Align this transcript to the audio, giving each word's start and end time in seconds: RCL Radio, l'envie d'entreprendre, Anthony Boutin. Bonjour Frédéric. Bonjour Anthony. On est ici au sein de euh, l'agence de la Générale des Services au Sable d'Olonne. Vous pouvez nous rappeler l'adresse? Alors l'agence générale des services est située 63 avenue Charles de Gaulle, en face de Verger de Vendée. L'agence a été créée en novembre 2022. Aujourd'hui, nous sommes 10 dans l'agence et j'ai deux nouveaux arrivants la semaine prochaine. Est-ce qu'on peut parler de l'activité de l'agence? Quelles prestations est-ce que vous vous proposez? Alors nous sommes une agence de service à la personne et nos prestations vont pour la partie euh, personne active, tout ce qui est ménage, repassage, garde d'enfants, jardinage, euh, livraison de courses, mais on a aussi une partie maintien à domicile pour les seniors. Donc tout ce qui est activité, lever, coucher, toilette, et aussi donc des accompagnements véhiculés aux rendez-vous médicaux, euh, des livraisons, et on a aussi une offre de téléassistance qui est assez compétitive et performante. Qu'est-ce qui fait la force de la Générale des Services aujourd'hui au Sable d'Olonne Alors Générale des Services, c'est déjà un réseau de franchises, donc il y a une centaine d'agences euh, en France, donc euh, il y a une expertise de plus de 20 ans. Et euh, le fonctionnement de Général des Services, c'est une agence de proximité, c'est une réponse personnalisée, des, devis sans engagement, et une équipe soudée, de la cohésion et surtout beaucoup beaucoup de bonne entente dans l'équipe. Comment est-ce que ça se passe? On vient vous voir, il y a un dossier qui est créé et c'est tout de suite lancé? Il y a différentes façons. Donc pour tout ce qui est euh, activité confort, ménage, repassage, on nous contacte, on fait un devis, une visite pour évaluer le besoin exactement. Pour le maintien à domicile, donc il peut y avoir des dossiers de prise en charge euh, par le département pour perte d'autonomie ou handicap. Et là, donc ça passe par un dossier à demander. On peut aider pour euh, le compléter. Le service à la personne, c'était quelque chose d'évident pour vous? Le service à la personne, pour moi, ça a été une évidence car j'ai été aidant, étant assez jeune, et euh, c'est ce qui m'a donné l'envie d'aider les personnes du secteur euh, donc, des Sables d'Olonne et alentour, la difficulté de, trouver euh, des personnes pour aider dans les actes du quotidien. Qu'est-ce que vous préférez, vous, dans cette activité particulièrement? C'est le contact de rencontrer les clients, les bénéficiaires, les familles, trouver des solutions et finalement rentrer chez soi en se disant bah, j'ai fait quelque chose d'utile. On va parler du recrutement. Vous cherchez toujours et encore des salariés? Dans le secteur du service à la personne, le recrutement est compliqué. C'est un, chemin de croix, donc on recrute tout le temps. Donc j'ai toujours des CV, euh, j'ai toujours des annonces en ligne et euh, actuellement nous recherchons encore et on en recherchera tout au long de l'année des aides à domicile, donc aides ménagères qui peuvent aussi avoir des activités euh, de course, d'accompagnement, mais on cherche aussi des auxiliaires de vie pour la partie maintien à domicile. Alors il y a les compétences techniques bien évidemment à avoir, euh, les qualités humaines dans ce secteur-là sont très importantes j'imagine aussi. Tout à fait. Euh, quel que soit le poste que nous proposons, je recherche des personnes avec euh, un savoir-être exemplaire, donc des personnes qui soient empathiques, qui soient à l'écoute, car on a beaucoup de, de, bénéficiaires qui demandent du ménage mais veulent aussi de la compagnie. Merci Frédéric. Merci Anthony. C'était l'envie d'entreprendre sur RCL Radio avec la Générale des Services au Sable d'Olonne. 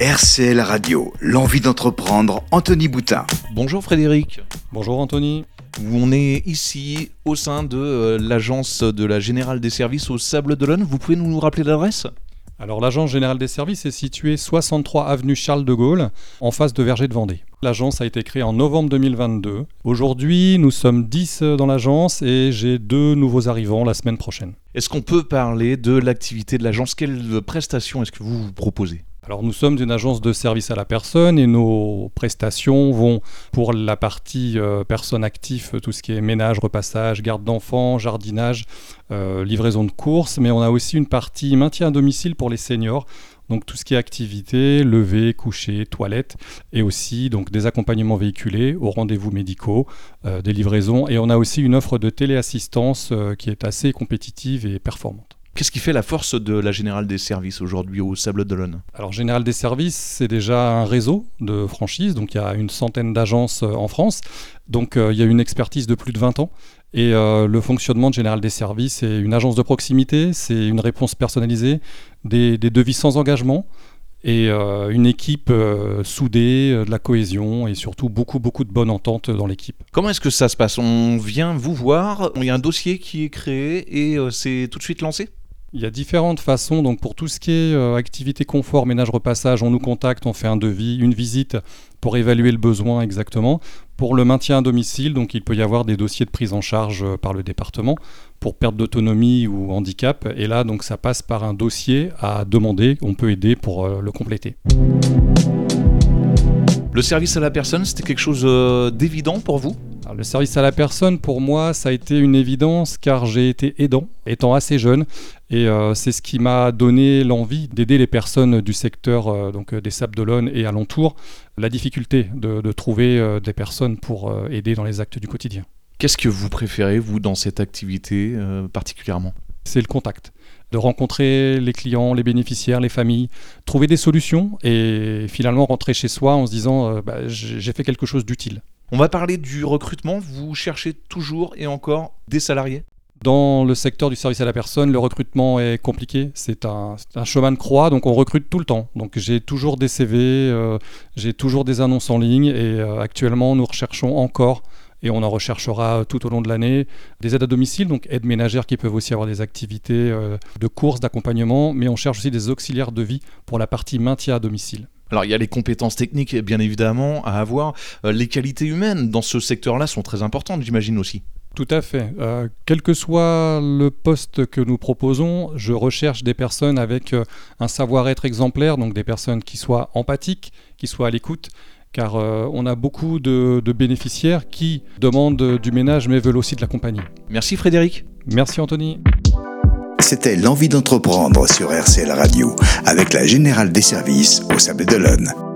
RCL 0.00 0.60
Radio, 0.60 1.12
l'envie 1.20 1.60
d'entreprendre, 1.60 2.44
Anthony 2.52 2.86
Boutin. 2.86 3.26
Bonjour 3.52 3.82
Frédéric. 3.82 4.40
Bonjour 4.70 5.00
Anthony. 5.00 5.44
On 5.92 6.12
est 6.12 6.46
ici 6.46 7.10
au 7.24 7.34
sein 7.34 7.64
de 7.64 7.76
euh, 7.76 8.18
l'agence 8.20 8.84
de 8.84 9.04
la 9.04 9.18
Générale 9.18 9.58
des 9.58 9.70
Services 9.70 10.08
au 10.08 10.16
Sable 10.16 10.54
d'Olonne. 10.54 10.84
Vous 10.84 10.98
pouvez 10.98 11.16
nous 11.16 11.40
rappeler 11.40 11.64
l'adresse? 11.64 12.06
Alors 12.60 12.80
l'agence 12.80 13.10
générale 13.10 13.38
des 13.38 13.48
services 13.48 13.86
est 13.86 13.90
située 13.90 14.36
63 14.36 15.08
avenue 15.08 15.34
Charles 15.34 15.64
de 15.64 15.74
Gaulle, 15.74 16.10
en 16.40 16.52
face 16.52 16.74
de 16.74 16.82
Verger 16.84 17.08
de 17.08 17.14
Vendée. 17.14 17.40
L'agence 17.60 18.00
a 18.00 18.06
été 18.06 18.22
créée 18.22 18.44
en 18.44 18.52
novembre 18.52 18.90
2022. 18.90 19.64
Aujourd'hui, 19.82 20.58
nous 20.60 20.70
sommes 20.70 21.08
10 21.08 21.42
dans 21.42 21.66
l'agence 21.66 22.22
et 22.22 22.52
j'ai 22.52 22.78
deux 22.78 23.16
nouveaux 23.16 23.48
arrivants 23.48 23.82
la 23.82 23.94
semaine 23.94 24.16
prochaine. 24.16 24.52
Est-ce 24.76 24.88
qu'on 24.88 25.02
peut 25.02 25.24
parler 25.24 25.76
de 25.76 25.98
l'activité 25.98 26.56
de 26.56 26.62
l'agence? 26.62 26.94
Quelles 26.94 27.42
prestations 27.42 28.00
est-ce 28.02 28.12
que 28.12 28.22
vous 28.22 28.44
vous 28.44 28.52
proposez? 28.52 29.02
Alors 29.28 29.42
nous 29.42 29.52
sommes 29.52 29.76
une 29.78 29.90
agence 29.90 30.22
de 30.22 30.32
service 30.32 30.70
à 30.70 30.74
la 30.74 30.86
personne 30.86 31.38
et 31.38 31.46
nos 31.46 32.10
prestations 32.14 32.92
vont 32.92 33.20
pour 33.52 33.74
la 33.74 33.94
partie 33.94 34.58
euh, 34.58 34.84
personne 34.84 35.22
active, 35.22 35.80
tout 35.82 35.92
ce 35.92 36.02
qui 36.02 36.12
est 36.12 36.22
ménage, 36.22 36.58
repassage, 36.58 37.20
garde 37.20 37.44
d'enfants, 37.44 37.98
jardinage, 37.98 38.64
euh, 39.10 39.44
livraison 39.44 39.84
de 39.84 39.90
courses, 39.90 40.38
mais 40.38 40.50
on 40.50 40.62
a 40.62 40.70
aussi 40.70 40.96
une 40.96 41.06
partie 41.06 41.56
maintien 41.56 41.88
à 41.88 41.90
domicile 41.90 42.36
pour 42.36 42.48
les 42.48 42.56
seniors. 42.56 43.04
Donc 43.50 43.66
tout 43.66 43.76
ce 43.76 43.84
qui 43.84 43.92
est 43.92 43.98
activité, 43.98 44.82
lever, 44.82 45.34
coucher, 45.34 45.84
toilette, 45.84 46.38
et 46.72 46.80
aussi 46.80 47.28
donc 47.28 47.50
des 47.50 47.66
accompagnements 47.66 48.16
véhiculés 48.16 48.76
aux 48.76 48.90
rendez-vous 48.90 49.30
médicaux, 49.30 49.86
euh, 50.24 50.40
des 50.40 50.54
livraisons, 50.54 51.06
et 51.06 51.18
on 51.18 51.28
a 51.28 51.36
aussi 51.36 51.60
une 51.60 51.74
offre 51.74 51.98
de 51.98 52.08
téléassistance 52.08 53.12
qui 53.38 53.50
est 53.50 53.64
assez 53.64 53.92
compétitive 53.92 54.64
et 54.64 54.78
performante. 54.78 55.37
Qu'est-ce 55.58 55.72
qui 55.72 55.80
fait 55.80 55.92
la 55.92 56.04
force 56.04 56.40
de 56.40 56.54
la 56.54 56.70
Générale 56.70 57.08
des 57.08 57.18
Services 57.18 57.60
aujourd'hui 57.60 58.00
au 58.00 58.14
Sable 58.14 58.44
d'Olonne 58.44 58.80
Alors 58.94 59.10
Générale 59.10 59.42
des 59.42 59.50
Services, 59.50 59.96
c'est 59.96 60.28
déjà 60.28 60.70
un 60.70 60.84
réseau 60.84 61.26
de 61.40 61.66
franchises, 61.66 62.14
donc 62.14 62.32
il 62.32 62.36
y 62.36 62.40
a 62.40 62.54
une 62.54 62.70
centaine 62.70 63.12
d'agences 63.12 63.64
euh, 63.64 63.72
en 63.72 63.88
France, 63.88 64.20
donc 64.68 64.96
euh, 64.96 65.12
il 65.12 65.18
y 65.18 65.22
a 65.22 65.24
une 65.24 65.40
expertise 65.40 65.88
de 65.88 65.96
plus 65.96 66.12
de 66.12 66.18
20 66.20 66.38
ans. 66.38 66.52
Et 66.94 67.12
euh, 67.12 67.48
le 67.48 67.60
fonctionnement 67.60 68.08
de 68.10 68.14
Général 68.14 68.40
des 68.40 68.50
Services, 68.50 68.98
c'est 68.98 69.18
une 69.18 69.34
agence 69.34 69.56
de 69.56 69.62
proximité, 69.62 70.32
c'est 70.32 70.68
une 70.68 70.78
réponse 70.78 71.16
personnalisée, 71.16 71.80
des, 72.22 72.56
devis 72.56 72.94
sans 72.94 73.16
engagement, 73.16 73.66
et 74.22 74.50
une 74.50 75.06
équipe 75.06 75.52
soudée, 76.02 76.84
de 76.84 76.90
la 76.90 76.98
cohésion 76.98 77.68
et 77.68 77.76
surtout 77.76 78.08
beaucoup 78.08 78.40
beaucoup 78.40 78.64
de 78.64 78.72
bonne 78.72 78.90
entente 78.90 79.30
dans 79.30 79.46
l'équipe. 79.46 79.76
Comment 79.92 80.10
est-ce 80.10 80.20
que 80.20 80.30
ça 80.30 80.48
se 80.48 80.56
passe? 80.56 80.76
On 80.76 81.18
vient 81.18 81.54
vous 81.54 81.72
voir, 81.72 82.32
il 82.34 82.44
y 82.44 82.50
a 82.50 82.54
un 82.54 82.58
dossier 82.58 82.98
qui 82.98 83.22
est 83.22 83.30
créé 83.30 84.12
et 84.12 84.18
c'est 84.32 84.68
tout 84.72 84.78
de 84.78 84.84
suite 84.84 85.02
lancé? 85.02 85.30
Il 85.72 85.80
y 85.80 85.86
a 85.86 85.90
différentes 85.90 86.40
façons. 86.40 86.82
Donc 86.82 87.00
pour 87.00 87.14
tout 87.14 87.28
ce 87.28 87.40
qui 87.40 87.50
est 87.50 87.74
euh, 87.74 87.94
activité 87.94 88.44
confort, 88.44 88.86
ménage, 88.86 89.10
repassage, 89.10 89.62
on 89.62 89.70
nous 89.70 89.78
contacte, 89.78 90.26
on 90.26 90.32
fait 90.32 90.46
un 90.46 90.56
devis, 90.56 90.98
une 90.98 91.14
visite 91.14 91.56
pour 92.00 92.16
évaluer 92.16 92.52
le 92.52 92.58
besoin 92.58 93.02
exactement. 93.02 93.60
Pour 93.96 94.14
le 94.14 94.24
maintien 94.24 94.58
à 94.58 94.62
domicile, 94.62 95.12
donc 95.12 95.34
il 95.34 95.42
peut 95.42 95.56
y 95.56 95.62
avoir 95.62 95.84
des 95.84 95.96
dossiers 95.96 96.24
de 96.24 96.30
prise 96.30 96.52
en 96.52 96.60
charge 96.60 97.02
euh, 97.02 97.16
par 97.16 97.34
le 97.34 97.42
département 97.42 97.96
pour 98.40 98.54
perte 98.54 98.76
d'autonomie 98.76 99.46
ou 99.46 99.72
handicap. 99.72 100.28
Et 100.36 100.46
là, 100.46 100.64
donc 100.64 100.84
ça 100.84 100.96
passe 100.96 101.22
par 101.22 101.44
un 101.44 101.54
dossier 101.54 102.10
à 102.20 102.44
demander. 102.44 102.96
On 103.02 103.14
peut 103.14 103.30
aider 103.30 103.56
pour 103.56 103.84
euh, 103.84 104.00
le 104.00 104.12
compléter. 104.12 104.56
Le 106.92 107.02
service 107.02 107.36
à 107.36 107.40
la 107.40 107.50
personne, 107.50 107.84
c'était 107.84 108.02
quelque 108.02 108.18
chose 108.18 108.44
d'évident 108.92 109.38
pour 109.40 109.58
vous? 109.58 109.76
Le 110.14 110.24
service 110.24 110.56
à 110.56 110.62
la 110.62 110.72
personne, 110.72 111.18
pour 111.18 111.40
moi, 111.40 111.74
ça 111.74 111.90
a 111.90 111.92
été 111.92 112.18
une 112.18 112.34
évidence 112.34 112.98
car 112.98 113.26
j'ai 113.26 113.48
été 113.48 113.74
aidant, 113.82 114.08
étant 114.26 114.54
assez 114.54 114.78
jeune, 114.78 115.04
et 115.50 115.66
euh, 115.66 115.94
c'est 115.94 116.12
ce 116.12 116.22
qui 116.22 116.38
m'a 116.38 116.72
donné 116.72 117.24
l'envie 117.24 117.68
d'aider 117.68 117.98
les 117.98 118.06
personnes 118.06 118.60
du 118.60 118.72
secteur 118.72 119.28
euh, 119.28 119.52
donc, 119.52 119.74
des 119.74 119.90
Sables 119.90 120.14
d'Olonne 120.14 120.50
et 120.52 120.66
alentour, 120.66 121.16
la 121.56 121.68
difficulté 121.68 122.28
de, 122.34 122.72
trouver 122.72 123.18
euh, 123.18 123.40
des 123.40 123.52
personnes 123.52 123.98
pour 123.98 124.34
aider 124.50 124.74
dans 124.74 124.84
les 124.84 125.00
actes 125.00 125.18
du 125.18 125.28
quotidien. 125.28 125.64
Qu'est-ce 125.98 126.16
que 126.16 126.28
vous 126.28 126.48
préférez, 126.48 126.98
vous, 126.98 127.18
dans 127.18 127.34
cette 127.34 127.60
activité 127.60 128.36
particulièrement? 128.72 129.34
C'est 129.64 129.80
le 129.80 129.86
contact 129.86 130.32
de 130.70 130.78
rencontrer 130.78 131.58
les 131.60 131.72
clients, 131.72 132.14
les 132.14 132.22
bénéficiaires, 132.22 132.78
les 132.78 132.88
familles, 132.88 133.28
trouver 133.64 133.86
des 133.86 133.96
solutions 133.96 134.58
et 134.62 135.26
finalement 135.28 135.66
rentrer 135.66 135.94
chez 135.94 136.08
soi 136.08 136.34
en 136.34 136.46
se 136.46 136.52
disant 136.52 137.00
bah, 137.00 137.26
j'ai 137.26 137.72
fait 137.72 137.82
quelque 137.82 138.06
chose 138.06 138.24
d'utile. 138.24 138.62
On 138.90 138.96
va 138.96 139.10
parler 139.10 139.36
du 139.36 139.66
recrutement. 139.66 140.18
Vous 140.18 140.54
cherchez 140.54 140.94
toujours 140.94 141.52
et 141.58 141.66
encore 141.66 142.14
des 142.26 142.40
salariés? 142.40 142.84
Dans 143.22 143.64
le 143.64 143.74
secteur 143.74 144.08
du 144.08 144.16
service 144.16 144.40
à 144.40 144.46
la 144.46 144.54
personne, 144.54 144.92
le 144.92 144.98
recrutement 144.98 145.60
est 145.60 145.76
compliqué. 145.76 146.30
C'est 146.32 146.64
un, 146.64 146.96
chemin 147.24 147.52
de 147.52 147.58
croix, 147.58 147.90
donc 147.90 148.06
on 148.06 148.14
recrute 148.14 148.48
tout 148.48 148.58
le 148.58 148.64
temps. 148.64 148.88
Donc 148.94 149.18
j'ai 149.18 149.42
toujours 149.42 149.76
des 149.76 149.88
CV, 149.88 150.16
euh, 150.16 150.78
j'ai 151.16 151.34
toujours 151.34 151.66
des 151.66 151.82
annonces 151.82 152.08
en 152.08 152.18
ligne 152.18 152.46
et 152.46 152.80
euh, 152.80 153.00
actuellement 153.00 153.54
nous 153.56 153.66
recherchons 153.66 154.16
encore 154.16 154.62
et 155.02 155.10
on 155.10 155.22
en 155.22 155.28
recherchera 155.28 156.04
tout 156.08 156.24
au 156.26 156.30
long 156.30 156.40
de 156.40 156.48
l'année 156.48 156.86
des 157.20 157.34
aides 157.34 157.42
à 157.42 157.46
domicile, 157.46 157.88
donc 157.88 158.06
aides 158.08 158.24
ménagères 158.24 158.66
qui 158.66 158.76
peuvent 158.76 158.94
aussi 158.94 159.12
avoir 159.12 159.28
des 159.28 159.40
activités 159.42 159.92
euh, 159.92 160.38
de 160.58 160.66
course, 160.66 161.00
d'accompagnement, 161.00 161.74
mais 161.74 161.88
on 161.88 161.96
cherche 161.96 162.18
aussi 162.18 162.30
des 162.30 162.48
auxiliaires 162.48 162.92
de 162.92 163.02
vie 163.02 163.20
pour 163.44 163.58
la 163.58 163.66
partie 163.66 163.98
maintien 163.98 164.36
à 164.36 164.38
domicile. 164.38 164.88
Alors 165.10 165.24
il 165.24 165.30
y 165.30 165.34
a 165.34 165.38
les 165.38 165.48
compétences 165.48 165.96
techniques 165.96 166.36
bien 166.36 166.60
évidemment 166.60 167.24
à 167.24 167.32
avoir, 167.32 167.74
euh, 168.04 168.12
les 168.12 168.28
qualités 168.28 168.66
humaines 168.66 169.10
dans 169.10 169.22
ce 169.22 169.40
secteur-là 169.40 169.86
sont 169.86 170.02
très 170.02 170.22
importantes 170.22 170.62
j'imagine 170.62 170.98
aussi. 170.98 171.22
Tout 171.54 171.66
à 171.70 171.82
fait. 171.82 172.12
Euh, 172.20 172.48
quel 172.66 172.82
que 172.82 172.94
soit 172.94 173.60
le 173.60 173.88
poste 173.90 174.46
que 174.46 174.60
nous 174.60 174.78
proposons, 174.78 175.50
je 175.56 175.72
recherche 175.72 176.22
des 176.22 176.34
personnes 176.34 176.78
avec 176.78 177.12
euh, 177.12 177.24
un 177.58 177.66
savoir-être 177.66 178.26
exemplaire, 178.26 178.76
donc 178.76 178.94
des 178.94 179.02
personnes 179.02 179.42
qui 179.42 179.56
soient 179.56 179.90
empathiques, 179.94 180.52
qui 180.76 180.86
soient 180.86 181.08
à 181.08 181.10
l'écoute, 181.10 181.48
car 181.90 182.14
on 182.16 182.66
a 182.66 182.74
beaucoup 182.74 183.18
de, 183.18 183.62
de, 183.64 183.72
bénéficiaires 183.72 184.48
qui 184.50 184.82
demandent 185.00 185.58
du 185.58 185.72
ménage 185.72 186.06
mais 186.06 186.20
veulent 186.20 186.36
aussi 186.36 186.54
de 186.54 186.60
la 186.60 186.66
compagnie. 186.66 187.00
Merci 187.30 187.56
Frédéric. 187.56 188.04
Merci 188.26 188.60
Anthony. 188.60 189.00
C'était 190.00 190.36
l'envie 190.36 190.68
d'entreprendre 190.68 191.48
sur 191.50 191.72
RCL 191.72 192.10
Radio 192.10 192.54
avec 192.86 193.12
la 193.12 193.26
Générale 193.26 193.72
des 193.72 193.82
Services 193.82 194.42
au 194.54 194.58
Sable 194.58 194.86
d'Olonne. 194.86 195.47